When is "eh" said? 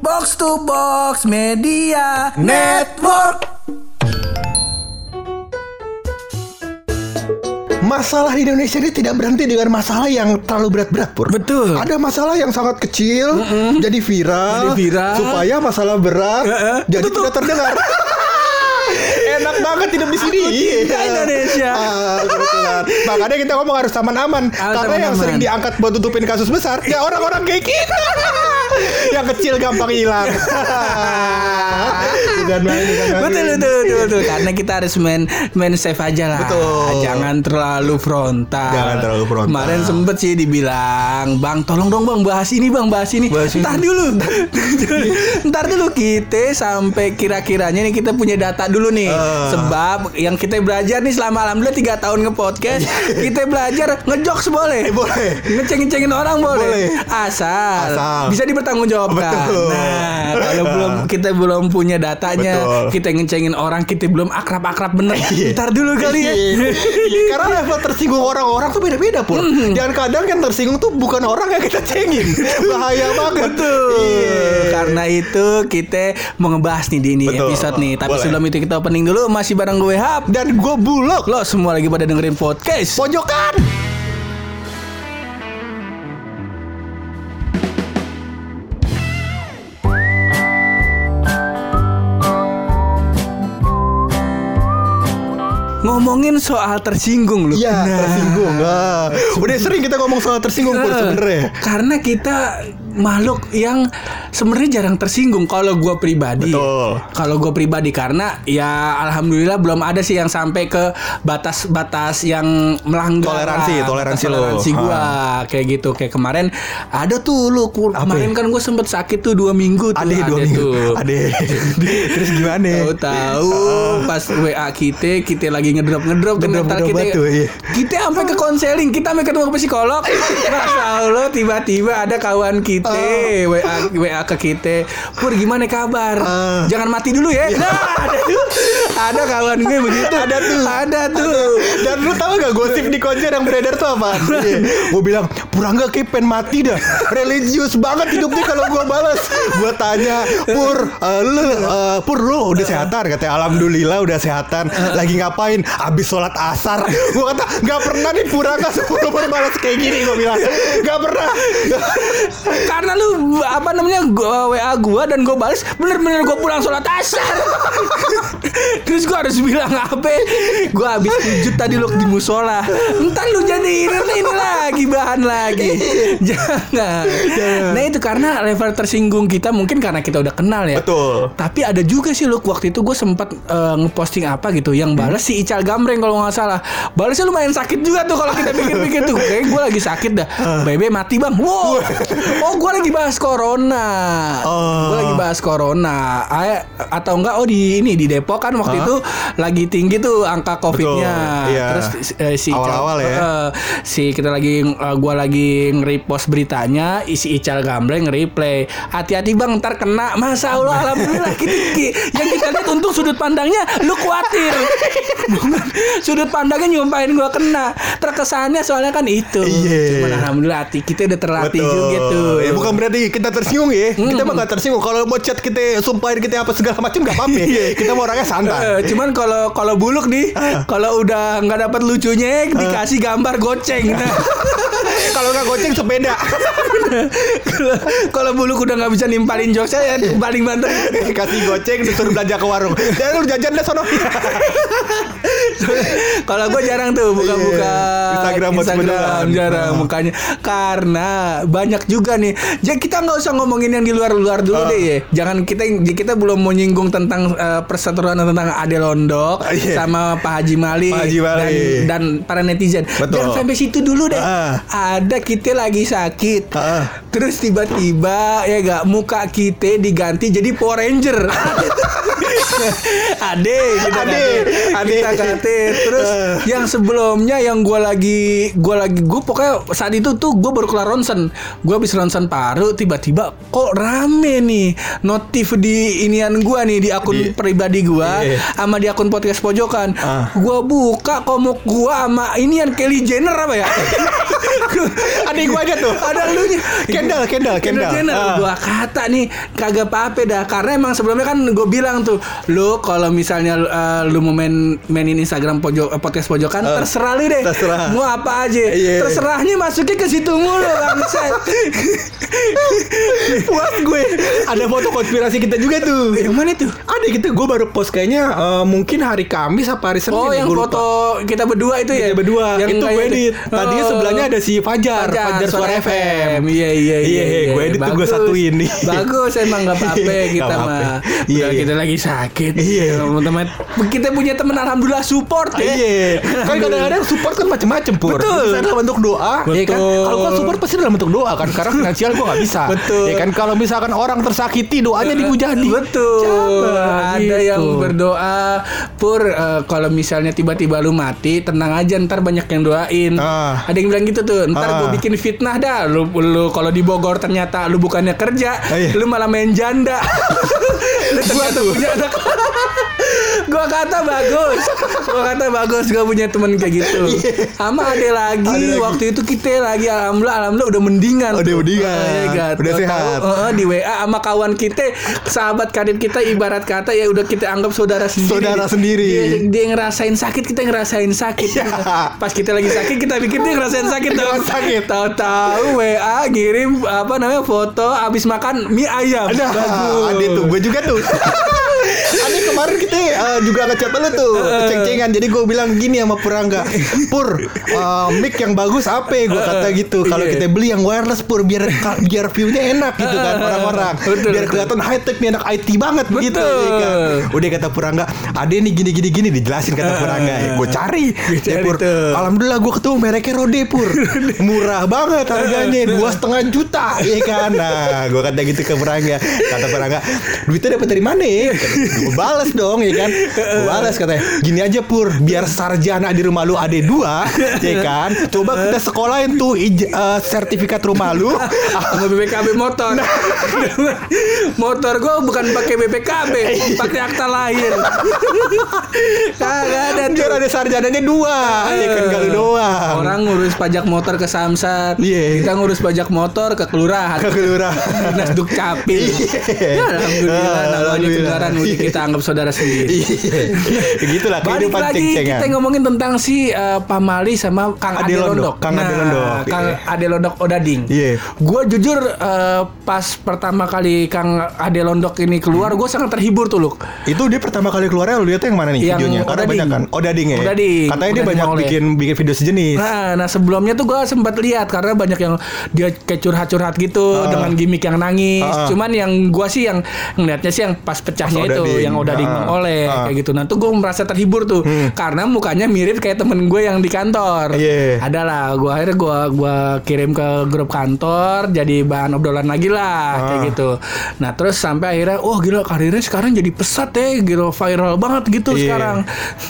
54.90-54.94, 100.88-100.96, 150.88-151.20, 151.64-151.98, 183.32-183.74, 202.16-202.36, 203.12-203.48, 204.62-204.94, 228.60-228.80, 257.32-257.64, 276.10-276.36, 303.56-304.02, 305.90-305.98, 318.28-318.64, 349.22-349.60, 392.96-393.38, 397.40-398.08, 429.86-430.18, 456.50-456.78, 462.00-462.62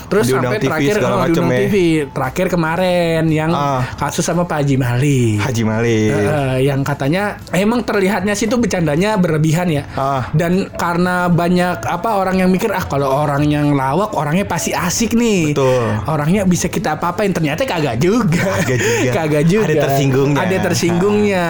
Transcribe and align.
Terus 0.07 0.25
sampai 0.29 0.57
TV 0.57 0.67
terakhir 0.67 0.95
oh, 1.01 1.25
diundang 1.25 1.49
ya. 1.49 1.59
TV 1.61 1.75
terakhir 2.09 2.47
kemarin 2.49 3.23
yang 3.27 3.51
Ah. 3.51 3.83
kasus 3.97 4.23
sama 4.23 4.45
Pak 4.45 4.63
Haji 4.63 4.77
Mali. 4.77 5.23
Haji 5.39 5.63
Malik. 5.63 6.11
Eh, 6.13 6.57
yang 6.63 6.81
katanya 6.81 7.23
emang 7.51 7.83
terlihatnya 7.83 8.33
sih 8.33 8.45
tuh 8.45 8.59
bercandanya 8.59 9.17
berlebihan 9.17 9.69
ya. 9.69 9.83
Ah. 9.93 10.29
Dan 10.33 10.69
karena 10.73 11.27
banyak 11.27 11.83
apa 11.83 12.17
orang 12.17 12.39
yang 12.39 12.50
mikir 12.51 12.75
ah 12.75 12.83
kalau 12.83 13.07
orang 13.07 13.47
yang 13.47 13.73
lawak 13.73 14.11
orangnya 14.13 14.45
pasti 14.45 14.75
asik 14.75 15.15
nih. 15.15 15.55
Betul. 15.55 15.87
Orangnya 16.05 16.43
bisa 16.43 16.67
kita 16.67 16.99
apa-apain 16.99 17.31
ternyata 17.31 17.63
kagak 17.63 18.03
juga. 18.03 18.43
Kagak 18.61 18.79
juga. 18.83 19.11
kagak 19.17 19.45
juga. 19.47 19.65
Ada 19.71 19.75
tersinggungnya. 19.87 20.39
Ada 20.43 20.57
tersinggungnya. 20.61 21.47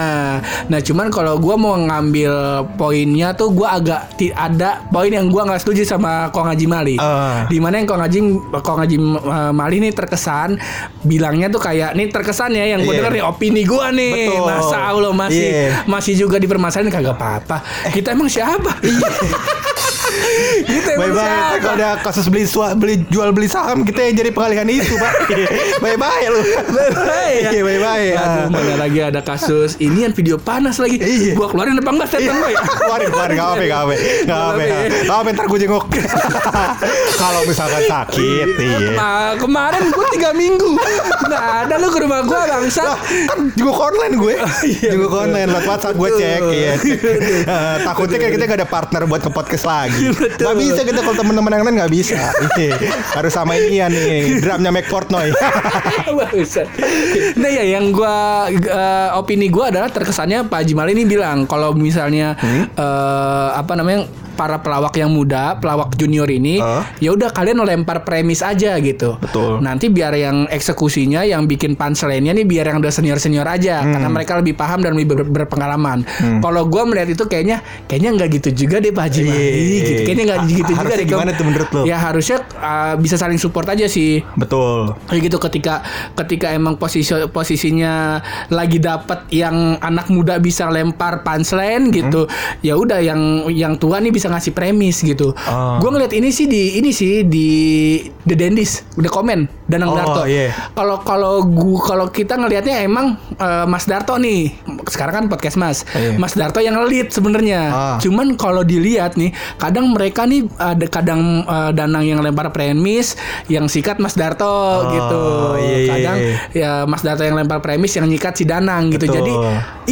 Nah, 0.69 0.81
cuman 0.81 1.07
kalau 1.09 1.41
gua 1.41 1.57
mau 1.57 1.75
ngambil 1.75 2.33
poinnya 2.77 3.33
tuh 3.33 3.51
gua 3.51 3.81
agak 3.81 4.13
ada 4.37 4.85
poin 4.89 5.09
yang 5.09 5.27
gua 5.27 5.49
nggak 5.49 5.65
setuju 5.65 5.83
sama 5.83 6.29
Kong 6.31 6.47
Haji 6.47 6.67
Mali. 6.69 6.97
Ah. 7.01 7.49
Di 7.49 7.57
mana 7.57 7.81
yang 7.81 7.89
Kong 7.89 8.03
Haji 8.03 8.21
Kong 8.61 8.79
Haji 8.79 8.97
uh, 9.01 9.53
Mali 9.57 9.81
nih 9.81 9.93
terkesan 9.97 10.61
bilangnya 11.03 11.49
tuh 11.49 11.59
kayak 11.59 11.97
nih 11.97 12.13
terkesan 12.13 12.53
ya 12.53 12.77
yang 12.77 12.85
gue 12.85 12.93
Iya. 12.93 13.07
denger 13.07 13.13
nih 13.17 13.25
opini 13.25 13.63
gua 13.65 13.89
nih. 13.89 14.29
Betul. 14.29 14.45
Masa 14.45 14.77
Allah 14.85 15.13
masih 15.15 15.47
Iya. 15.49 15.69
masih 15.87 16.15
juga 16.19 16.37
dipermasalahin 16.37 16.93
kagak 16.93 17.17
apa-apa. 17.17 17.63
Kita 17.89 18.13
emang 18.13 18.29
siapa? 18.29 18.77
Kita 20.61 20.89
emang 20.95 21.01
Bye 21.01 21.13
bye. 21.13 21.25
siapa? 21.25 21.57
Kalau 21.61 21.75
ada 21.77 21.91
kasus 22.01 22.27
beli 22.27 22.45
sua, 22.45 22.73
beli 22.73 22.95
jual 23.09 23.31
beli 23.31 23.47
saham 23.47 23.83
kita 23.83 24.01
yang 24.03 24.15
jadi 24.17 24.31
pengalihan 24.31 24.67
isu, 24.67 24.95
Pak. 24.97 25.13
bye 25.85 25.97
bye 25.97 26.25
lu. 26.27 26.41
Bye-bye 26.71 27.33
ya. 27.33 27.49
Iya, 27.61 27.63
bye-bye. 27.67 28.09
Aduh, 28.15 28.47
mana 28.53 28.75
lagi 28.79 29.01
ada 29.01 29.21
kasus 29.21 29.75
ini 29.79 30.07
yang 30.07 30.15
video 30.15 30.37
panas 30.37 30.79
lagi. 30.79 30.99
Iya. 30.99 31.35
Gua 31.35 31.51
keluarin 31.51 31.77
apa 31.77 31.91
enggak 31.91 32.09
statement 32.09 32.39
gue 32.39 32.51
ya? 32.53 32.61
Keluarin, 32.63 33.09
keluarin, 33.11 33.35
gak 33.35 33.47
apa-apa, 33.47 33.65
gak 33.65 33.79
apa-apa 33.81 33.95
Gak 34.21 34.37
apa-apa, 34.37 34.63
Gak 35.01 35.17
apa 35.17 35.29
ntar 35.31 35.47
gue 35.47 35.59
jenguk 35.59 35.85
Kalau 37.23 37.41
misalkan 37.45 37.83
sakit, 37.87 38.49
iya 38.57 38.79
Kema- 38.81 39.35
kemarin 39.37 39.83
gue 39.91 40.07
tiga 40.15 40.31
minggu 40.33 40.71
Nah 41.27 41.67
ada 41.67 41.75
lu 41.77 41.89
ke 41.89 41.99
rumah 42.01 42.21
gue 42.23 42.39
bangsa 42.39 42.97
kan 43.03 43.39
jenguk 43.53 43.77
online 43.77 44.15
gue 44.17 44.35
Jenguk 44.81 45.13
online, 45.13 45.49
lewat 45.51 45.65
WhatsApp 45.67 45.95
gue 45.97 46.11
cek 46.17 46.41
iya, 46.51 46.73
Takutnya 47.85 48.19
kan 48.19 48.31
kita 48.31 48.45
gak 48.47 48.59
ada 48.63 48.69
partner 48.69 49.03
buat 49.07 49.21
ke 49.21 49.31
podcast 49.31 49.65
lagi 49.67 50.11
Betul. 50.31 50.45
Gak 50.47 50.57
bisa 50.57 50.81
kita 50.83 51.01
kalau 51.01 51.17
temen-temen 51.17 51.51
yang 51.51 51.65
lain 51.65 51.77
gak 51.79 51.93
bisa. 51.93 52.19
Harus 53.13 53.33
sama 53.33 53.55
ini 53.55 53.79
ya 53.79 53.87
nih 53.87 54.39
Drumnya 54.39 54.71
Mac 54.71 54.87
Portnoy 54.87 55.35
Bangsat. 56.19 56.69
Nah 57.35 57.51
ya 57.51 57.65
yang 57.69 57.91
gua 57.91 58.47
eh, 58.47 59.09
opini 59.15 59.49
gua 59.49 59.69
adalah 59.69 59.89
terkesannya 59.89 60.47
Pak 60.47 60.63
Haji 60.63 60.75
Mali 60.75 60.93
ini 60.95 61.05
bilang 61.05 61.45
kalau 61.45 61.75
misalnya 61.75 62.33
Hmm? 62.41 62.71
eh, 62.71 63.49
apa 63.53 63.73
namanya 63.75 64.07
para 64.41 64.57
pelawak 64.57 64.97
yang 64.97 65.13
muda, 65.13 65.61
pelawak 65.61 65.93
junior 66.01 66.25
ini, 66.25 66.57
Hah? 66.57 66.89
ya 66.97 67.13
udah 67.13 67.29
kalian 67.29 67.61
lempar 67.61 68.09
premis 68.09 68.41
aja 68.41 68.81
gitu. 68.81 69.21
Betul. 69.21 69.61
Nanti 69.61 69.93
biar 69.93 70.17
yang 70.17 70.49
eksekusinya, 70.49 71.29
yang 71.29 71.45
bikin 71.45 71.77
punchline-nya 71.77 72.33
nih 72.33 72.49
biar 72.49 72.73
yang 72.73 72.81
udah 72.81 72.89
senior-senior 72.89 73.45
aja, 73.45 73.85
Hmm. 73.85 73.93
karena 73.93 74.09
mereka 74.09 74.33
lebih 74.41 74.57
paham 74.57 74.81
dan 74.81 74.97
lebih 74.97 75.13
ber- 75.13 75.45
berpengalaman. 75.45 76.09
Kalau 76.41 76.65
gua 76.65 76.89
melihat 76.89 77.13
itu 77.13 77.29
kayaknya, 77.29 77.61
kayaknya 77.85 78.17
nggak 78.17 78.29
gitu 78.41 78.65
juga 78.65 78.81
deh 78.81 78.89
Pak 78.89 79.05
Haji 79.05 79.21
Mali, 79.21 79.37
Iya. 79.37 79.69
gitu. 79.77 79.91
Kayaknya 80.09 80.25
nggak 80.25 80.41
gitu 80.47 80.57
juga 80.65 80.79
harusnya 80.81 80.97
deh. 80.97 81.09
gimana 81.11 81.31
tuh 81.37 81.45
menurut 81.45 81.69
lo? 81.69 81.83
Ya 81.85 81.97
harusnya 82.01 82.39
uh, 82.57 82.95
bisa 82.97 83.21
saling 83.21 83.37
support 83.37 83.69
aja 83.69 83.85
sih. 83.85 84.25
Betul. 84.33 84.97
Kayak 85.05 85.21
gitu 85.29 85.37
ketika 85.37 85.75
ketika 86.17 86.49
emang 86.49 86.81
posisi 86.81 87.13
posisinya 87.29 88.23
lagi 88.49 88.79
dapat 88.79 89.29
yang 89.29 89.77
anak 89.81 90.09
muda 90.09 90.39
bisa 90.39 90.71
lempar 90.71 91.21
punchline 91.21 91.91
gitu. 91.91 92.25
Ya 92.63 92.79
udah 92.79 93.03
yang 93.03 93.21
yang 93.51 93.75
tua 93.77 93.99
nih 93.99 94.09
bisa 94.09 94.30
ngasih 94.31 94.53
premis 94.53 95.03
gitu. 95.03 95.35
Ah. 95.37 95.77
Gua 95.79 95.91
ngeliat 95.91 96.13
ini 96.13 96.31
sih 96.31 96.47
di 96.47 96.79
ini 96.79 96.91
sih 96.91 97.23
di 97.23 97.49
The 98.23 98.35
Dendis 98.35 98.87
udah 98.95 99.11
komen 99.11 99.51
Danang 99.67 99.91
Oh, 99.91 99.97
Darto. 99.97 100.23
iya. 100.27 100.51
Kalau 100.73 100.97
kalau 101.03 101.35
gua 101.43 101.79
kalau 101.83 102.07
kita 102.09 102.35
ngelihatnya 102.35 102.83
emang 102.83 103.19
eh, 103.37 103.65
Mas 103.67 103.85
Darto 103.85 104.15
nih. 104.17 104.55
Sekarang 104.87 105.15
kan 105.15 105.25
podcast 105.27 105.57
Mas. 105.57 105.83
Iya. 105.93 106.15
Mas 106.17 106.35
Darto 106.35 106.59
yang 106.59 106.79
lead 106.87 107.11
sebenarnya. 107.11 107.61
Ah. 107.71 107.97
Cuman 107.99 108.35
kalau 108.35 108.63
dilihat 108.63 109.15
nih, 109.15 109.31
kadang 109.57 109.91
mereka 109.91 110.25
nih 110.25 110.47
ada 110.57 110.87
kadang 110.87 111.43
eh, 111.43 111.71
Danang 111.75 112.03
yang 112.03 112.21
lempar 112.21 112.51
premis, 112.51 113.15
yang 113.47 113.67
sikat 113.67 113.99
Mas 113.99 114.15
Darto 114.15 114.87
gitu. 114.91 115.23
iya, 115.61 115.79
iya, 116.17 116.37
kadang 116.37 116.55
iya. 116.55 116.71
ya 116.83 116.89
Mas 116.89 117.03
Darto 117.05 117.23
yang 117.23 117.37
lempar 117.37 117.61
premis, 117.61 117.93
yang 117.95 118.07
nyikat 118.09 118.35
si 118.35 118.45
Danang 118.49 118.91
gitu. 118.91 119.07
Betul. 119.07 119.17
Jadi 119.21 119.33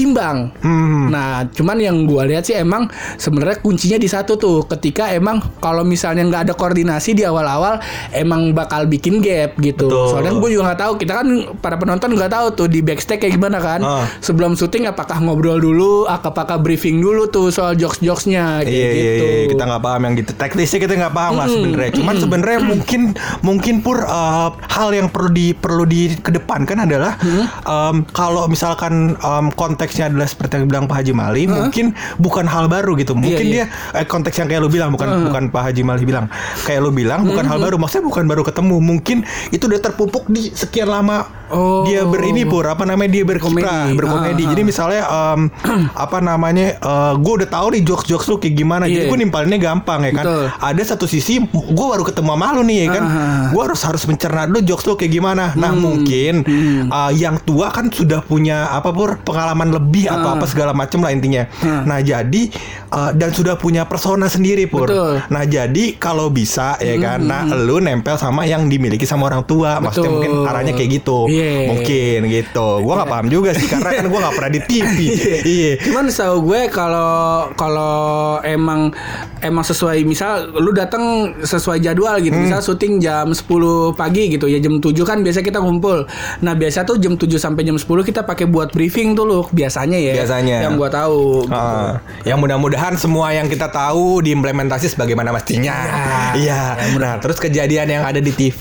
imbang. 0.02 0.50
Hmm. 0.62 1.12
Nah, 1.12 1.46
cuman 1.50 1.76
yang 1.78 1.96
gua 2.08 2.24
lihat 2.24 2.46
sih 2.48 2.56
emang 2.56 2.88
sebenarnya 3.20 3.60
kuncinya 3.60 3.98
di 4.00 4.08
satu 4.08 4.40
tuh. 4.40 4.64
Ketika 4.66 5.12
emang 5.12 5.42
kalau 5.60 5.82
misalnya 5.84 6.24
nggak 6.26 6.42
ada 6.50 6.54
koordinasi 6.56 7.14
di 7.18 7.22
awal-awal, 7.26 7.82
emang 8.14 8.56
bakal 8.56 8.88
bikin 8.88 9.20
gap 9.20 9.58
gitu. 9.60 9.90
Betul. 9.90 10.08
Soalnya 10.14 10.32
gue 10.38 10.50
juga 10.54 10.62
nggak 10.72 10.80
tahu. 10.80 10.92
Kita 10.98 11.12
kan 11.22 11.26
para 11.60 11.76
penonton 11.76 12.14
nggak 12.14 12.32
tahu 12.32 12.46
tuh 12.54 12.68
di 12.70 12.80
backstage 12.80 13.20
kayak 13.20 13.34
gimana 13.36 13.58
kan. 13.60 13.80
Ah. 13.84 14.04
Sebelum 14.22 14.56
syuting 14.56 14.88
apakah 14.88 15.20
ngobrol 15.20 15.60
dulu, 15.60 16.08
apakah 16.08 16.60
briefing 16.60 17.00
dulu 17.02 17.28
tuh 17.28 17.50
soal 17.52 17.76
jokes-jokesnya 17.76 18.64
kayak 18.64 18.78
Iya, 18.78 18.88
iya, 18.88 19.02
gitu. 19.02 19.24
iya, 19.24 19.46
kita 19.50 19.62
nggak 19.66 19.82
paham 19.82 20.00
yang 20.06 20.14
gitu. 20.16 20.32
Teknisnya 20.34 20.78
kita 20.80 20.92
nggak 20.98 21.14
paham 21.14 21.32
lah 21.36 21.46
sebenarnya. 21.50 21.90
Cuman 21.98 22.14
sebenarnya 22.16 22.60
mungkin 22.62 23.00
mungkin 23.42 23.74
pur 23.82 23.98
uh, 24.06 24.48
hal 24.70 24.88
yang 24.94 25.08
perlu 25.10 25.30
di 25.32 25.46
perlu 25.52 25.84
dikedepankan 26.08 26.84
adalah 26.84 27.16
um, 27.64 28.02
kalau 28.08 28.46
misalkan 28.46 29.16
um, 29.20 29.52
konteksnya 29.52 30.08
adalah 30.08 30.24
seperti 30.24 30.58
yang 30.58 30.66
bilang 30.66 30.84
Pak 30.86 31.02
Haji 31.02 31.12
Mali, 31.12 31.44
mungkin 31.44 31.92
bukan 32.16 32.44
hal 32.44 32.66
baru 32.66 32.96
gitu. 32.96 33.12
Mungkin 33.12 33.44
iya. 33.44 33.64
dia 33.68 33.98
eh, 33.98 34.06
konteks 34.06 34.36
yang 34.36 34.48
kayak 34.48 34.60
lu 34.60 34.70
bilang 34.70 34.90
bukan 34.90 35.28
bukan 35.28 35.42
Pak 35.48 35.62
Haji 35.68 35.82
Mali 35.82 36.04
bilang. 36.04 36.26
Kayak 36.64 36.80
lu 36.84 36.90
bilang 36.90 37.24
bukan 37.24 37.44
hal 37.44 37.58
baru. 37.58 37.76
Maksudnya 37.76 38.04
bukan 38.04 38.24
baru 38.24 38.42
ketemu. 38.42 38.76
Mungkin 38.78 39.16
itu 39.50 39.64
udah 39.64 39.80
terpupuk 39.80 40.24
di 40.28 40.48
sekian 40.50 40.88
lama 40.88 41.26
Oh. 41.48 41.80
dia 41.88 42.04
ber 42.04 42.20
ini 42.28 42.44
pur 42.44 42.60
apa 42.60 42.84
namanya 42.84 43.08
dia 43.08 43.24
berkiprah 43.24 43.88
Komedi. 43.88 43.96
berkomedi. 43.96 44.42
Ah, 44.44 44.48
Jadi 44.52 44.62
misalnya 44.68 45.02
em, 45.08 45.40
apa 46.04 46.20
namanya 46.20 46.76
gue 47.16 47.32
udah 47.40 47.48
tahu 47.48 47.72
nih 47.72 47.88
jokes 47.88 48.04
jokes 48.04 48.28
lu 48.28 48.36
kayak 48.36 48.52
gimana 48.52 48.84
jadi 48.84 49.08
Iya. 49.08 49.08
gue 49.08 49.16
nimpalinnya 49.16 49.56
gampang 49.56 50.04
ya 50.04 50.12
kan 50.12 50.24
Betul. 50.28 50.44
ada 50.52 50.82
satu 50.84 51.08
sisi 51.08 51.40
gue 51.48 51.86
baru 51.88 52.04
ketemu 52.04 52.36
sama 52.36 52.52
lu 52.52 52.62
nih 52.68 52.84
ya 52.84 52.88
kan 52.92 53.04
Ah. 53.08 53.48
gue 53.48 53.62
harus 53.64 53.80
harus 53.80 54.04
mencerna 54.04 54.44
dulu 54.44 54.60
jokes 54.60 54.84
lu 54.84 54.94
kayak 54.94 55.08
gimana 55.10 55.56
nah 55.56 55.72
mungkin 55.98 56.34
uh, 56.86 57.10
yang 57.10 57.36
tua 57.40 57.68
kan 57.68 57.88
sudah 57.88 58.20
punya 58.20 58.70
apa 58.70 58.88
pur 58.88 59.18
pengalaman 59.18 59.72
lebih 59.72 60.06
apa 60.06 60.36
apa 60.36 60.44
segala 60.44 60.70
macam 60.72 61.00
lah 61.00 61.10
intinya 61.10 61.50
Ah. 61.58 61.82
nah 61.82 61.98
jadi 61.98 62.42
uh, 62.88 63.10
dan 63.12 63.30
sudah 63.30 63.54
punya 63.54 63.82
persona 63.82 64.26
sendiri 64.26 64.64
pur 64.64 64.86
Betul. 64.86 65.20
nah 65.26 65.42
jadi 65.42 65.96
kalau 65.96 66.28
bisa 66.28 66.78
ya 66.78 66.94
kan 66.96 67.18
nah 67.20 67.42
lu 67.44 67.78
nempel 67.78 68.14
sama 68.14 68.44
yang 68.44 68.66
dimiliki 68.66 69.02
sama 69.02 69.26
orang 69.26 69.42
tua 69.42 69.78
maksudnya 69.78 70.06
Betul. 70.06 70.14
mungkin 70.14 70.32
arahnya 70.44 70.72
kayak 70.72 70.90
gitu 70.94 71.18
Iya. 71.26 71.66
mungkin 71.68 72.18
gitu 72.28 72.68
gue 72.78 72.92
nggak 72.94 73.08
paham 73.08 73.26
juga 73.26 73.50
sih 73.52 73.66
karena 73.66 73.90
kan 73.92 74.04
gue 74.06 74.18
nggak 74.18 74.34
pernah 74.34 74.50
di 74.50 74.60
TV 74.62 74.98
iya 75.54 75.72
Cuman 75.80 76.04
setahu 76.08 76.36
gue 76.44 76.60
kalau 76.68 77.16
kalau 77.54 77.96
emang 78.42 78.92
emang 79.40 79.62
sesuai 79.62 80.04
misal 80.04 80.28
lu 80.52 80.70
datang 80.70 81.04
sesuai 81.40 81.80
jadwal 81.80 82.18
gitu. 82.18 82.34
Hmm. 82.34 82.44
Misal 82.44 82.60
syuting 82.60 82.98
jam 82.98 83.30
10 83.30 83.40
pagi 83.94 84.28
gitu 84.28 84.44
ya 84.44 84.58
jam 84.58 84.76
7 84.76 84.92
kan 85.02 85.18
biasa 85.18 85.40
kita 85.40 85.58
ngumpul. 85.58 85.87
Nah, 86.44 86.52
biasa 86.54 86.84
tuh 86.84 86.96
jam 87.00 87.14
7 87.16 87.38
sampai 87.38 87.62
jam 87.64 87.76
10 87.76 87.84
kita 88.04 88.22
pakai 88.24 88.46
buat 88.46 88.70
briefing 88.70 89.14
tuh 89.18 89.24
lu 89.26 89.40
biasanya 89.50 89.98
ya. 89.98 90.14
Biasanya. 90.22 90.56
Yang 90.68 90.74
gua 90.78 90.88
tahu. 90.90 91.44
gitu. 91.44 91.54
Ah, 91.54 92.00
yang 92.24 92.38
mudah-mudahan 92.38 92.94
semua 92.96 93.32
yang 93.32 93.46
kita 93.46 93.68
tahu 93.68 94.20
diimplementasi 94.22 94.92
sebagaimana 94.92 95.32
mestinya. 95.32 95.76
Iya. 96.34 96.76
Nah, 96.98 97.18
terus 97.22 97.38
kejadian 97.38 97.88
yang 97.88 98.02
ada 98.04 98.18
di 98.18 98.32
TV, 98.34 98.60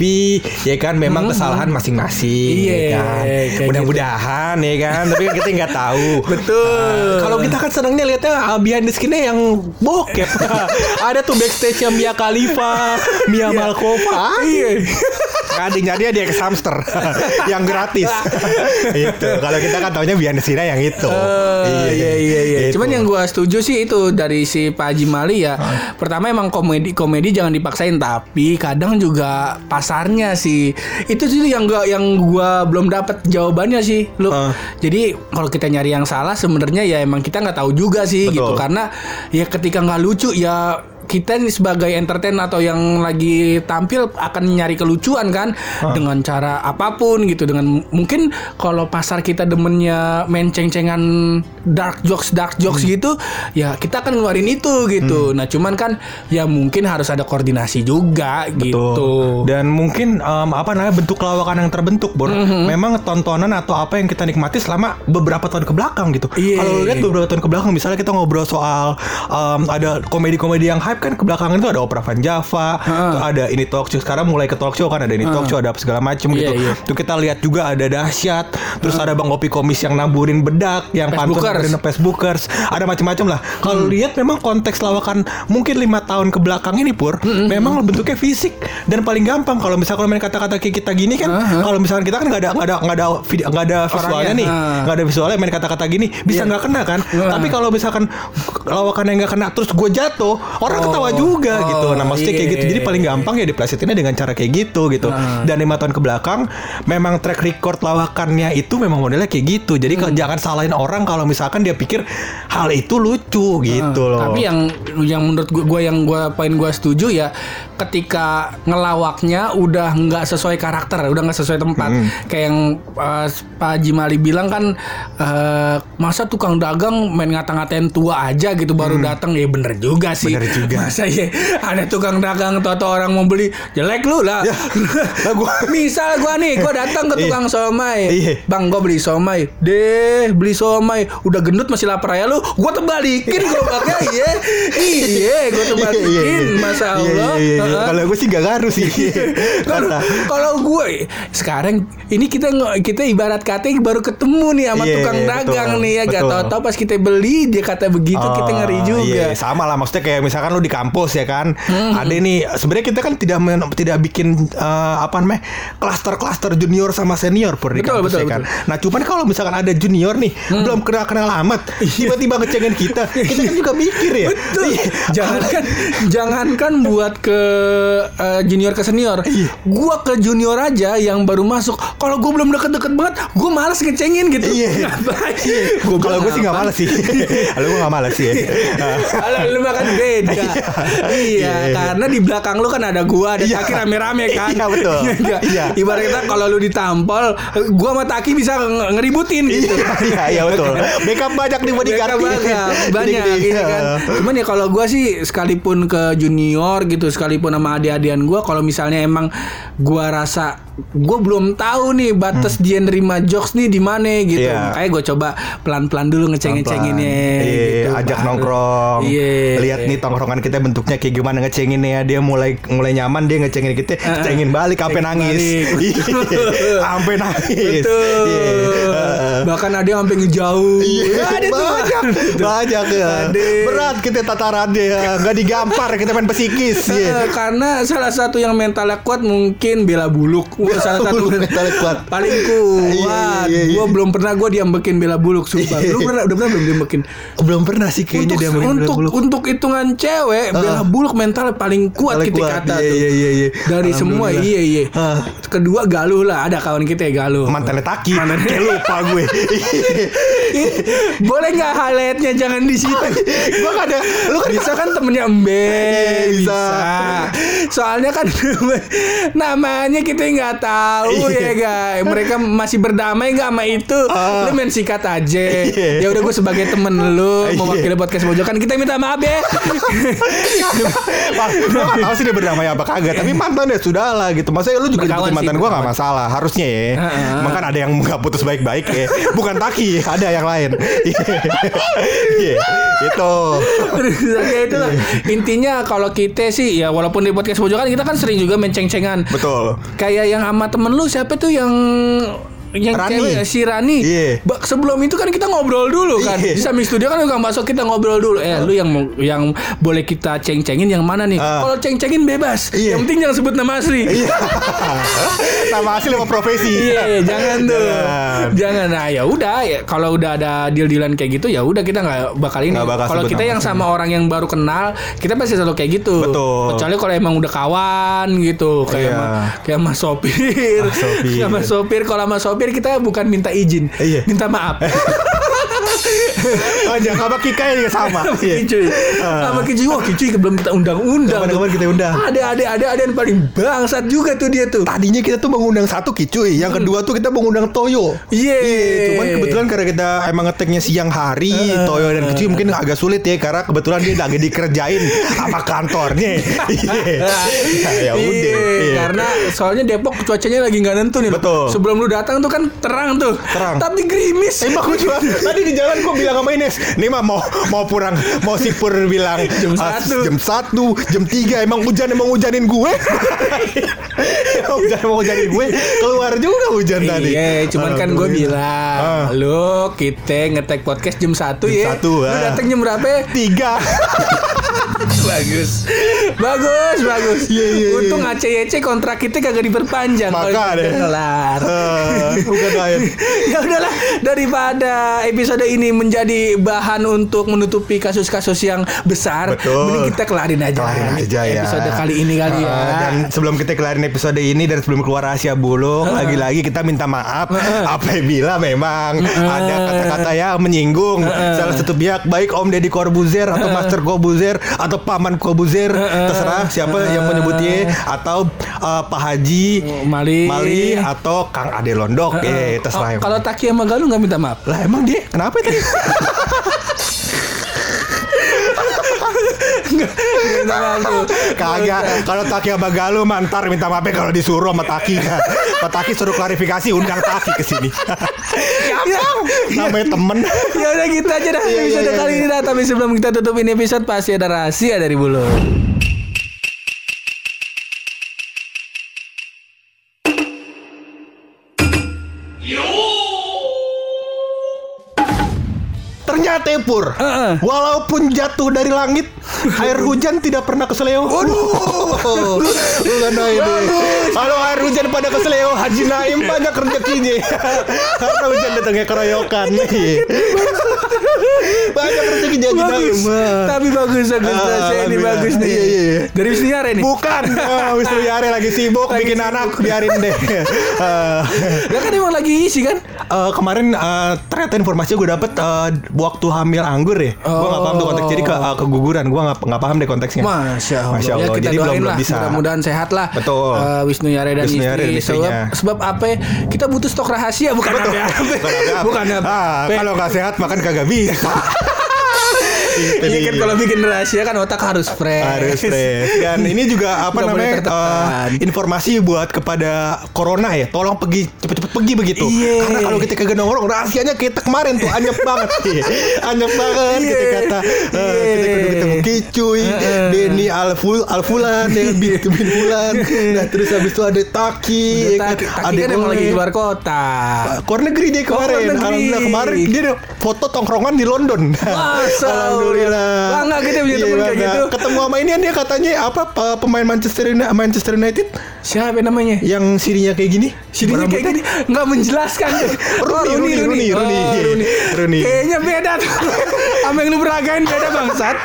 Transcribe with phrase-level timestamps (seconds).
[0.63, 2.53] ya kan memang kesalahan masing-masing.
[2.67, 3.23] Iya, ya kan?
[3.25, 6.09] kayak Mudah-mudahan ya kan, tapi kan kita nggak tahu.
[6.33, 7.17] Betul.
[7.17, 9.39] Ah, kalau kita kan senangnya lihatnya uh, behind the skin-nya yang
[9.81, 10.29] bokep.
[11.07, 12.97] ada tuh backstage-nya Mia Khalifa,
[13.31, 14.43] Mia Malkova.
[14.43, 14.83] Iya.
[15.57, 16.75] Adiknya dia dia ke hamster
[17.51, 18.07] yang gratis.
[19.07, 19.29] itu.
[19.41, 21.09] Kalau kita kan taunya the scene-nya yang itu.
[21.09, 22.59] Eh, iya iya iya.
[22.69, 22.79] Itu.
[22.79, 25.57] Cuman yang gua setuju sih itu dari si Pak Haji Mali ya.
[25.97, 30.71] Pertama emang komedi komedi jangan dipaksain tapi kadang juga pasarnya sih.
[31.09, 34.07] Itu sih yang gua yang gua belum dapat jawabannya sih.
[34.21, 34.29] Lu.
[34.29, 34.53] Ah.
[34.79, 38.35] Jadi kalau kita nyari yang salah sebenarnya ya emang kita nggak tahu juga sih Betul.
[38.39, 38.83] gitu karena
[39.33, 44.75] ya ketika nggak lucu ya kita nih sebagai entertain atau yang lagi tampil akan nyari
[44.75, 45.55] kelucuan kan
[45.95, 50.99] dengan cara apa pun gitu dengan mungkin kalau pasar kita demennya main ceng-cengan
[51.63, 52.93] dark jokes dark jokes Hmm.
[52.93, 53.11] gitu
[53.55, 55.97] ya kita akan ngeluarin itu gitu nah cuman kan
[56.27, 59.47] ya mungkin harus ada koordinasi juga gitu Betul.
[59.47, 62.27] Dan mungkin em, apa namanya bentuk lawakan yang terbentuk, Bor.
[62.27, 62.67] Mhm.
[62.67, 66.27] Memang tontonan atau apa yang kita nikmati selama beberapa tahun ke belakang gitu.
[66.35, 66.57] Iya.
[66.59, 68.97] Kalau lu lihat beberapa tahun ke belakang, misalnya kita ngobrol soal
[69.29, 73.43] em, ada komedi-komedi yang hype kan ke belakang itu ada Opera Van Java, tuh ada
[73.47, 73.97] ini talk show.
[73.97, 76.39] Sekarang mulai ke talk show kan ada ini talk show, ada apa segala macam Iya,
[76.39, 76.51] gitu.
[76.55, 76.71] iya.
[76.83, 78.45] Tuh kita lihat juga ada dahsyat.
[78.77, 81.71] Terus ada Bang Opi Komis yang naburin bedak, yang pantun Facebookers.
[81.79, 83.39] Facebookers, ada macam-macam lah.
[83.59, 83.89] Kalau Hmm.
[83.89, 88.53] lihat memang konteks lawakan mungkin lima tahun ke belakang ini pur, Hmm, memang bentuknya fisik
[88.85, 92.27] dan paling gampang kalau misalkan main kata-kata kayak kita gini kan, kalau misalkan kita kan
[92.27, 94.81] nggak ada nggak ada nggak ada video nggak ada visualnya nih, ah.
[94.83, 96.47] nggak ada visualnya main kata-kata gini bisa Iya.
[96.47, 96.99] nggak kena kan?
[97.03, 97.29] Ah.
[97.31, 98.03] Tapi kalau misalkan
[98.63, 100.86] lawakannya nggak kena terus gue jatuh, orang Oh.
[100.87, 101.87] Ketawa juga Oh, gitu.
[101.93, 102.53] Nah maksudnya kayak iya.
[102.55, 102.63] gitu.
[102.71, 105.09] Jadi paling gampang ya diplesetinnya dengan cara kayak gitu gitu.
[105.11, 105.43] Ah.
[105.43, 106.47] Dan lima tahun ke belakang
[106.85, 109.75] memang track record lawakannya itu memang modelnya kayak gitu.
[109.75, 110.13] Jadi Hmm.
[110.13, 112.05] jangan salahin orang kalau misalkan dia pikir
[112.47, 114.21] hal itu lucu gitu loh.
[114.21, 114.57] Ah, Tapi yang
[115.03, 117.33] yang menurut gua, gua yang gua poin gua setuju ya
[117.77, 118.27] ketika
[118.63, 121.89] ngelawaknya udah nggak sesuai karakter, udah nggak sesuai tempat.
[121.89, 122.07] Hmm.
[122.25, 122.57] Kayak yang
[122.91, 124.63] uh, Pak Haji Mali bilang kan
[125.15, 130.29] uh, masa tukang dagang main ngata-ngatain tua aja gitu baru datang ya bener juga sih.
[130.29, 130.39] Hmm.
[130.39, 131.27] Bener juga Masa ya
[131.59, 134.41] ada tukang dagang toto orang mau beli jelek lu lah.
[134.41, 134.55] Ya,
[135.23, 137.23] lah gua- Misal gua nih, gua datang ke Iya.
[137.23, 137.99] tukang somai.
[138.09, 138.33] Iya.
[138.45, 139.45] Bang, gua beli somai.
[139.59, 141.05] Deh, beli somai.
[141.21, 142.39] Udah gendut masih lapar ya lu.
[142.55, 144.29] Gua terbalikin gerobaknya iya.
[144.73, 146.43] Iya, gua terbalikin.
[146.57, 147.33] Masa Iya, Allah.
[147.67, 147.85] Iya, iya.
[147.85, 148.87] Kalau gue sih gak ngaruh sih.
[149.67, 149.89] Kalau
[150.27, 150.87] kalau gue
[151.31, 151.75] sekarang
[152.07, 152.47] ini kita
[152.79, 156.31] kita ibarat kata baru ketemu nih sama Iya, tukang betul, dagang nih ya gak betul.
[156.33, 159.03] tau-tau pas kita beli dia kata begitu kita Oh, ngeri juga.
[159.03, 161.51] Iya, sama lah maksudnya kayak misalkan lu di kampus ya kan.
[161.61, 161.93] Hmm.
[161.93, 165.41] Ada nih sebenarnya kita kan tidak men- tidak bikin eh, apa namanya?
[165.77, 168.41] klaster-klaster junior sama senior pur di Betul, kampus betul, ya kan.
[168.41, 168.55] betul.
[168.55, 168.67] Hmm.
[168.67, 173.33] Nah, cuman kalau misalkan ada junior nih belum kenal kenal amat, tiba-tiba ngecengin kita, kita
[173.37, 174.19] kan juga mikir ya.
[174.19, 174.27] Iya.
[174.29, 174.63] Betul.
[174.67, 174.83] Iya.
[175.13, 175.63] Jangankan
[176.07, 177.39] jangankan buat ke
[178.15, 179.21] eh, junior ke senior.
[179.21, 179.49] Iya.
[179.63, 181.75] Gua ke junior aja yang baru masuk.
[181.95, 184.47] Kalau gua belum deket-deket banget, gua malas ngecengin gitu.
[184.47, 184.69] Iya.
[184.79, 185.35] Ngapain?
[185.83, 186.87] Gua kalau gue sih nggak malas sih.
[187.53, 188.25] Kalau gue nggak malas sih.
[188.27, 188.33] ya.
[189.23, 190.31] Kalau lu makan beda.
[190.31, 190.51] Iya.
[191.07, 191.73] iya, Iya, iya.
[191.73, 193.57] karena di belakang lu kan ada gua, ada Iya.
[193.57, 194.49] Taki rame-rame kan.
[194.51, 194.97] Iya, betul.
[195.17, 195.37] Iya.
[195.41, 195.65] Iya.
[195.73, 197.25] Ibarat kita kalau lu ditampol,
[197.73, 199.73] gua sama Taki bisa nge- ngeributin gitu.
[200.03, 200.73] Iya, iya betul.
[200.77, 202.11] Backup banyak nih bodyguard.
[202.17, 202.59] Mereka
[202.89, 203.81] banyak, banyak gitu kan.
[204.17, 208.43] Cuman ya kalau gua sih sekalipun ke junior gitu, sekalipun sama adik-adian gua.
[208.43, 209.31] Kalau misalnya emang
[209.79, 214.45] gua rasa gua belum tahu nih batas dia nerima jokes nih di mana gitu.
[214.45, 214.53] Hmm.
[214.53, 214.65] Iya.
[214.69, 215.27] Makanya gua coba
[215.61, 217.89] pelan-pelan dulu ngecengin-cenginnya Iya, gitu.
[217.95, 218.99] ajak Baru- nongkrong.
[219.03, 219.33] Iya.
[219.57, 221.99] Lihat nih tongkrongan kita bentuknya kayak gimana ngecenginnya.
[222.03, 225.37] Dia mulai mulai nyaman dia ngecengin kita, cengin balik sampai nangis.
[225.37, 226.01] Iya,
[226.79, 227.81] Sampai nangis.
[227.81, 228.25] Betul.
[228.27, 228.45] Iya.
[228.87, 229.39] Heeh.
[229.45, 230.79] Bahkan ada yang sampai ngejauh.
[230.79, 231.57] Iya, ada tuh.
[231.57, 232.03] banyak,
[232.37, 233.11] banyak ya.
[233.65, 236.87] Berat kita tatarannya ya, nggak digampar kita main psikis.
[236.87, 237.25] Iya.
[237.25, 240.49] Eh, karena salah satu yang mentalnya kuat mungkin Bela Buluk.
[240.67, 241.25] Wah, salah satu
[241.77, 241.97] kuat.
[242.07, 242.87] paling kuat.
[242.87, 243.73] Iya, iya, iya.
[243.73, 245.79] Gua belum pernah gua diambekin Bela Buluk sumpah.
[245.81, 247.01] Lu pernah udah pernah belum diambekin?
[247.39, 251.53] Belum pernah sih kayaknya Untuk dia main untuk bola untuk hitungan cewek Bela Buluk mentalnya
[251.53, 252.51] paling kuat kita kuat.
[252.61, 252.95] kata Iya, tuh.
[252.95, 253.47] iya, iya, iya.
[253.65, 254.83] Dari semua iya iya.
[254.91, 255.23] Ah.
[255.41, 257.47] Kedua Galuh lah, ada kawan kita ya Galuh.
[257.47, 258.13] mantannya Taki.
[258.17, 259.23] Kayak lupa gue.
[261.23, 263.07] Boleh nggak highlightnya jangan di situ.
[263.57, 263.99] Gua gak ada.
[264.27, 266.59] Lu kan bisa kan temennya Embe Iya, bisa.
[266.59, 266.61] bisa.
[267.69, 268.25] soalnya kan
[269.37, 271.51] namanya kita nggak tahu ya Iya.
[271.53, 273.99] guys mereka masih berdamai nggak sama itu?
[274.09, 274.45] Ah.
[274.45, 275.43] lu main sikat aja.
[275.67, 276.03] Iya.
[276.03, 277.57] ya udah gue sebagai temen lu Iya.
[277.57, 279.39] mewakili podcast pojokan kita minta maaf ya.
[281.67, 283.17] Gue gak sih dia berdamai apa kagak?
[283.17, 284.49] Tapi mantan ya sudah lah gitu.
[284.51, 286.87] Maksudnya lu juga sih, mantan gue gak masalah Harusnya ya.
[286.97, 287.39] Heeh.
[287.43, 289.05] Emang kan ada yang gak putus baik-baik ya.
[289.33, 290.75] Bukan Taki Ada yang lain.
[292.97, 293.29] Itu
[293.97, 294.89] Terus ya itulah
[295.29, 299.77] intinya kalau kita sih ya walaupun di podcast pojokan kita kan sering juga menceng-cengan Betul.
[299.95, 301.67] Kayak yang sama temen lu siapa tuh yang
[302.73, 303.11] yang Rani.
[303.13, 303.99] cewek si Rani.
[303.99, 304.29] Iya.
[304.43, 306.35] Ba- Sebelum itu kan kita ngobrol dulu kan.
[306.35, 306.55] Iya.
[306.55, 308.39] Di samping studio kan juga masuk kita ngobrol dulu.
[308.39, 309.43] Eh, lu yang yang
[309.77, 311.37] boleh kita ceng-cengin yang mana nih?
[311.37, 311.63] Ah.
[311.63, 312.73] Kalau ceng-cengin bebas.
[312.73, 312.95] Iya.
[312.95, 314.01] Yang penting jangan sebut nama asli.
[314.03, 314.27] Iya
[315.73, 317.79] Nama asli sama profesi Iya, jangan tuh.
[317.79, 318.47] Jangan.
[318.57, 318.87] Jangan.
[318.89, 322.61] Nah, ya udah ya kalau udah ada deal-dealan kayak gitu ya udah kita nggak bakal
[322.61, 322.75] ini.
[322.75, 323.69] Kalau kita yang asli.
[323.69, 326.23] sama orang yang baru kenal, kita pasti selalu kayak gitu.
[326.23, 326.75] Betul.
[326.75, 329.27] Kecuali kalau emang udah kawan gitu, kayak sama
[329.61, 330.33] kayak sama sopir.
[330.81, 331.37] Ah, sopir.
[331.45, 334.25] sama sopir kalau sama sopir kita bukan minta izin, Iya.
[334.25, 334.81] minta maaf.
[336.87, 338.55] Aja sama Kika juga sama Iya.
[338.61, 338.85] Kicuy.
[339.19, 339.85] Sama Kicuy.
[339.87, 341.39] Wah, Kicuy belum kita undang-undang.
[341.39, 342.13] Kapan-kapan kita undang.
[342.15, 344.83] Ada ada ada ada yang paling bangsat juga tuh dia tuh.
[344.83, 348.57] Tadinya kita tuh mengundang satu Kicuy Yang kedua tuh kita mengundang Toyo Iya.
[349.09, 353.35] Cuman kebetulan karena kita emang ngeteknya siang hari, Toyo dan Kicuy mungkin agak sulit ya
[353.37, 355.01] karena kebetulan dia lagi dikerjain
[355.33, 356.31] sama kantornya.
[356.67, 357.27] Iya.
[358.07, 358.25] ya udah.
[358.27, 358.93] Iya, Iya.
[358.97, 361.31] karena soalnya Depok cuacanya lagi nggak nentu nih.
[361.31, 361.69] Betul.
[361.69, 363.33] Sebelum lu datang tuh kan terang tuh.
[363.47, 363.75] Terang.
[363.77, 364.63] Tapi gerimis.
[364.63, 368.13] Emang gue juga tadi di jalan gue bilang sama Ines, nih mah mau mau pulang
[368.41, 370.17] mau si Pur bilang Jam ah, satu.
[370.21, 372.91] jam satu, jam tiga emang hujan emang hujanin gue.
[374.67, 375.65] Hujan emang hujanin gue
[375.99, 377.31] keluar juga hujan tadi.
[377.31, 379.25] Iya, cuman kan gue bilang, Ah.
[379.29, 381.85] lu kita ngetek podcast jam 1 Jam ya.
[381.93, 382.41] satu, Lu ah.
[382.43, 383.05] datang jam berapa?
[383.29, 383.77] tiga.
[385.27, 385.71] bagus.
[386.37, 387.41] bagus, bagus.
[387.47, 387.89] Iya, iya, iya.
[387.99, 390.31] Untung ACYC kontrak kita kagak diperpanjang.
[390.31, 390.87] Maka deh.
[390.87, 391.59] kita kelar.
[391.61, 392.99] Eh, bukan lain.
[393.51, 394.93] ya udahlah daripada
[395.25, 399.87] episode ini menjadi bahan untuk menutupi kasus-kasus yang besar Betul.
[399.87, 401.61] mending kita kelarin aja Kelarin aja ya.
[401.63, 405.23] episode kali ini kali ya Uh, dan sebelum kita kelarin episode ini dan sebelum keluar
[405.23, 407.47] rahasia buluk, lagi-lagi kita minta maaf
[407.89, 414.03] apabila memang ada kata-kata yang menyinggung salah satu pihak baik Om Deddy Corbuzier atau Master
[414.03, 418.49] Corbuzier atau Paman Corbuzier terserah siapa yang menyebutnya atau
[418.79, 420.45] uh, Pak Haji Mali.
[420.45, 422.43] Mali atau Kang Ade Londok.
[422.43, 424.59] Ya terserah Oh, kalau Taki sama Galuh nggak minta maaf?
[424.67, 425.23] Lah emang dia?
[425.27, 425.79] Kenapa tadi
[429.97, 431.23] minta maaf tuh.
[431.57, 435.41] Kagak, kalau Taki sama Galuh mantar minta maaf kalau disuruh sama Taki kan.
[435.81, 437.89] Pak Taki suruh klarifikasi undang Taki ke sini.
[439.07, 439.21] Ya,
[439.77, 440.37] Namanya temen.
[440.75, 442.39] ya udah gitu aja dah iya, episode iya, kali iya.
[442.41, 442.61] ini dah.
[442.65, 445.43] Tapi sebelum kita tutup ini episode pasti ada rahasia dari bulu.
[456.27, 457.51] Ternyata Pur, Heeh.
[457.63, 459.29] walaupun jatuh dari langit,
[459.69, 461.25] air hujan tidak pernah keseleo.
[461.25, 462.59] Waduh,
[463.03, 463.73] lu kan ini.
[464.29, 467.35] Kalau air hujan pada keseleo, Haji Naim banyak rezekinya.
[468.17, 469.67] Karena hujan datangnya keroyokan.
[471.87, 473.15] banyak rezeki Haji Naim.
[473.67, 475.67] Tapi bagus bagus Ah, rahasia ini bagus nih.
[475.67, 476.21] Iya, iya, iya.
[476.31, 477.03] Dari Wisniare nih.
[477.03, 479.49] Bukan, oh, Wisnu Yare lagi sibuk Lagi bikin sibuk.
[479.51, 480.35] anak, biarin deh.
[480.97, 481.41] Eh,
[481.93, 482.97] Lah kan emang lagi isi kan?
[483.27, 487.35] Eh, kemarin eh, ternyata informasi gue dapet eh, waktu hamil anggur ya.
[487.35, 489.25] Gue nggak paham tuh konteks jadi ke, eh, keguguran.
[489.27, 490.43] Gue nggak nggak paham deh konteksnya.
[490.47, 491.13] Masya Allah.
[491.19, 491.47] Masya Allah.
[491.51, 492.33] Ya, kita Jadi belum belum bisa.
[492.39, 493.27] Mudah-mudahan sehat lah.
[493.35, 493.75] Betul.
[493.75, 495.35] Eh, Wisnu Yare dan Wisnu Yare istri.
[495.35, 496.25] Sebab, sebab apa?
[496.71, 498.15] Kita butuh stok rahasia bukan Betul.
[498.15, 499.03] apa Bukan apa-apa.
[499.03, 499.47] Bukan apa.
[499.47, 501.51] Ah, kalau nggak sehat makan kagak bisa.
[502.97, 503.59] Itu Iya kan dia.
[503.59, 505.45] kalau bikin rahasia kan otak harus fresh.
[505.45, 509.91] harus fresh dan ini juga apa Nggak namanya eh, informasi buat kepada
[510.31, 512.75] corona ya tolong pergi cepet-cepet pergi begitu Iya.
[512.81, 515.69] karena kalau kita kagak nongkrong rahasianya kita kemarin tuh anyep banget
[516.49, 517.29] anyep banget Iya.
[517.29, 517.79] kita kata
[518.09, 518.43] Iya.
[518.47, 520.27] kita kudu ketemu Kicuy Heeh.
[520.29, 522.67] Denny Alful Alfulan ya bin bin
[523.53, 527.23] nah terus habis itu ada Taki ya kan, Taki, Taki kan emang lagi keluar kota.
[527.83, 528.75] Keluar negeri dia Oh, kemarin.
[528.77, 528.95] negeri.
[528.95, 531.61] Alhamdulillah kemarin dia ada foto tongkrongan di London.
[531.85, 532.53] Masa
[532.87, 533.35] Alhamdulillah.
[533.51, 534.81] Bangga kita punya Iya, temen kayak gitu.
[534.89, 538.47] Ketemu sama ini dia katanya apa pe- pemain Manchester United, Manchester United
[538.79, 539.59] Siapa namanya?
[539.59, 540.69] yang sirinya kayak gini.
[540.89, 542.71] Sininya kayak gini nggak menjelaskan.
[543.27, 544.63] Oh, Rooney, Rooney, Rooney, Oh, Rooney.
[544.63, 544.85] Rooney.
[545.13, 545.41] Rooney.
[545.43, 546.31] Kayaknya beda tuh.
[547.01, 548.55] Sama yang lu beragain beda bangsat.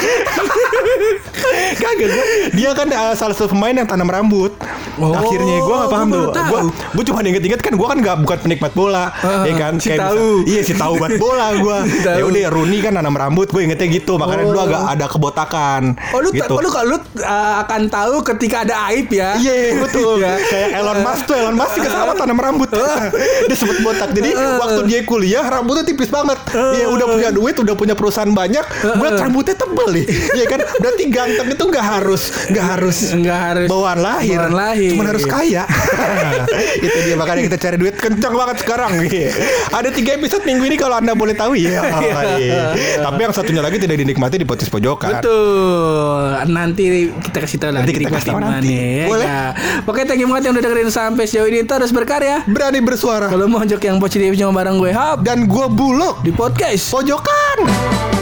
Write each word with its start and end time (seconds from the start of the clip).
Kagak. 1.82 2.10
Dia 2.52 2.70
kan 2.72 2.88
uh, 2.88 3.14
salah 3.14 3.34
satu 3.34 3.50
pemain 3.50 3.74
yang 3.74 3.88
tanam 3.88 4.06
rambut. 4.06 4.54
Oh, 4.94 5.14
Akhirnya 5.14 5.56
gue 5.58 5.74
gak 5.74 5.90
paham 5.90 6.08
tuh. 6.08 6.24
Gue 6.30 6.60
gue 6.68 7.04
cuma 7.06 7.18
inget-inget 7.22 7.60
kan 7.60 7.72
gue 7.72 7.86
kan 7.86 7.98
gak 7.98 8.16
bukan 8.20 8.38
penikmat 8.38 8.72
bola, 8.72 9.08
Ah, 9.14 9.42
ya 9.42 9.54
kan? 9.54 9.72
si 9.76 9.88
Kayak 9.88 10.00
tahu. 10.06 10.16
misal- 10.36 10.44
iya 10.46 10.60
si 10.60 10.72
tahu 10.74 10.94
banget 10.96 11.16
bola 11.18 11.46
gue. 11.54 11.78
Ya 12.12 12.24
udah 12.24 12.42
Rooney 12.48 12.78
kan 12.78 12.92
tanam 12.92 13.12
rambut, 13.12 13.48
gue 13.48 13.62
ingetnya 13.62 13.88
gitu. 13.88 14.14
Makanya 14.14 14.44
dulu 14.44 14.58
Oh. 14.58 14.66
agak 14.66 14.82
ada 14.90 15.06
kebotakan. 15.06 15.82
Oh 16.10 16.18
lu, 16.18 16.28
gitu. 16.30 16.54
lu, 16.54 16.68
lu, 16.68 16.96
uh, 17.18 17.54
akan 17.60 17.80
tahu 17.88 18.14
ketika 18.26 18.62
ada 18.62 18.74
aib 18.90 19.08
ya. 19.08 19.34
Iya 19.34 19.78
betul. 19.78 20.14
Ya. 20.22 20.36
Kayak 20.38 20.68
Elon 20.76 20.98
Musk 21.00 21.22
tuh 21.24 21.34
Elon 21.34 21.56
Musk 21.56 21.72
juga 21.74 21.90
sama 21.90 22.12
tanam 22.12 22.36
rambut. 22.36 22.68
dia 23.48 23.56
sempet 23.56 23.78
botak. 23.80 24.12
Jadi 24.12 24.30
waktu 24.34 24.80
dia 24.86 25.00
kuliah 25.02 25.42
rambutnya 25.42 25.82
tipis 25.82 26.06
banget. 26.06 26.36
Iya 26.52 26.86
udah 26.88 27.06
punya 27.08 27.30
duit, 27.30 27.56
udah 27.56 27.74
punya 27.74 27.94
perusahaan 27.94 28.28
banyak. 28.28 28.62
Buat 28.94 29.18
rambutnya 29.18 29.54
tebel 29.54 29.88
nih. 29.92 30.04
Iya 30.32 30.44
kan. 30.46 30.60
Berarti 30.78 31.02
ganteng 31.08 31.48
itu 31.48 31.64
nggak 31.64 31.86
harus 31.88 32.22
nggak 32.46 32.66
harus 32.68 32.98
Nggak 33.12 33.38
harus 33.40 33.68
bawaan 33.68 34.00
lahir. 34.00 34.38
bawaan 34.38 34.54
lahir. 34.54 34.81
Cuman 34.90 35.06
harus 35.06 35.24
kaya. 35.24 35.62
itu 36.86 36.98
dia 37.06 37.14
makanya 37.14 37.42
kita 37.46 37.58
cari 37.62 37.76
duit 37.78 37.94
kencang 37.94 38.34
banget 38.34 38.56
sekarang. 38.66 38.92
Iya. 39.06 39.30
Ada 39.70 39.88
tiga 39.94 40.18
episode 40.18 40.42
minggu 40.42 40.64
ini 40.66 40.76
kalau 40.76 40.98
anda 40.98 41.14
boleh 41.14 41.38
tahu 41.38 41.54
ya. 41.54 41.78
Iya. 42.32 42.74
Tapi 43.02 43.20
yang 43.22 43.34
satunya 43.34 43.62
lagi 43.62 43.76
tidak 43.78 43.98
dinikmati 43.98 44.40
di 44.40 44.46
potis 44.48 44.66
pojokan. 44.66 45.20
Betul. 45.20 46.22
Nanti 46.48 47.12
kita 47.22 47.38
kasih 47.44 47.58
tahu. 47.60 47.70
Nanti 47.76 47.92
kita 47.92 48.08
kasih 48.10 48.28
tahu 48.32 48.40
nanti. 48.40 48.72
Ya, 48.72 49.06
Boleh. 49.06 49.26
ya. 49.26 49.42
Oke, 49.84 50.02
thank 50.08 50.18
you 50.18 50.26
banget 50.26 50.48
yang 50.50 50.54
udah 50.56 50.64
dengerin 50.64 50.90
sampai 50.90 51.24
sejauh 51.28 51.46
ini 51.46 51.62
terus 51.62 51.92
berkarya. 51.92 52.42
Berani 52.48 52.80
bersuara. 52.80 53.28
Kalau 53.28 53.46
mau 53.46 53.62
jok 53.62 53.82
yang 53.84 53.98
positif 54.00 54.34
cuma 54.34 54.52
bareng 54.54 54.80
gue 54.80 54.90
Hap 54.90 55.22
Dan 55.22 55.46
gue 55.46 55.66
bulog 55.70 56.24
di 56.24 56.32
podcast. 56.32 56.88
pojokan. 56.90 58.21